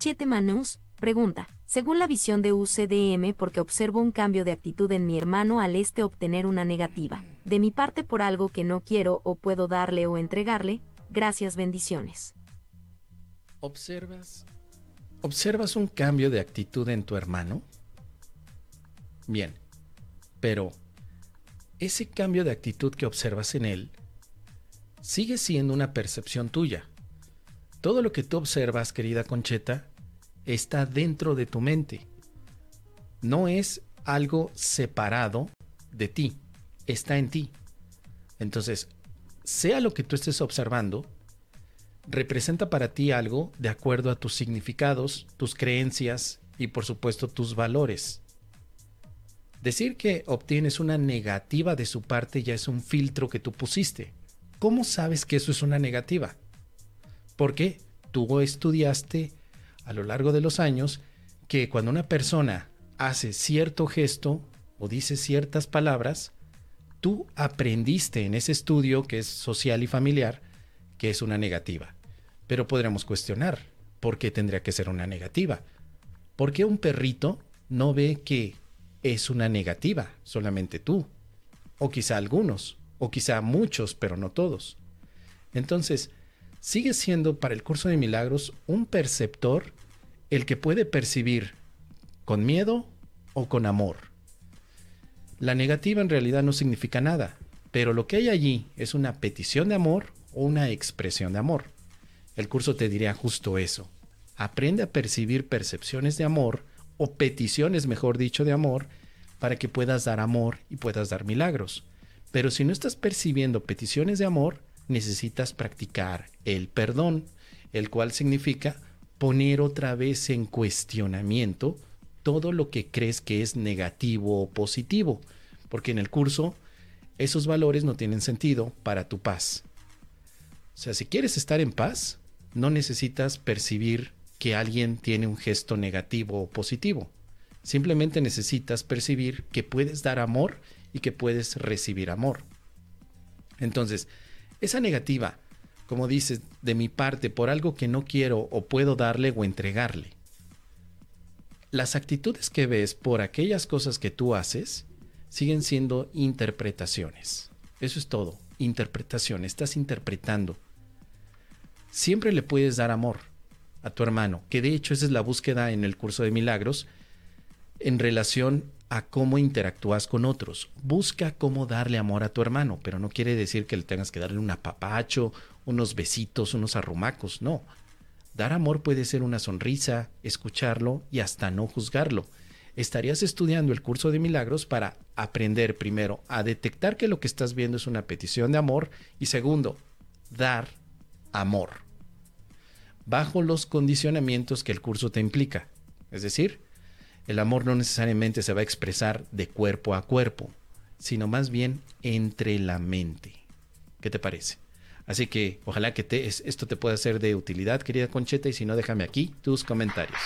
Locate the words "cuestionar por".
73.04-74.18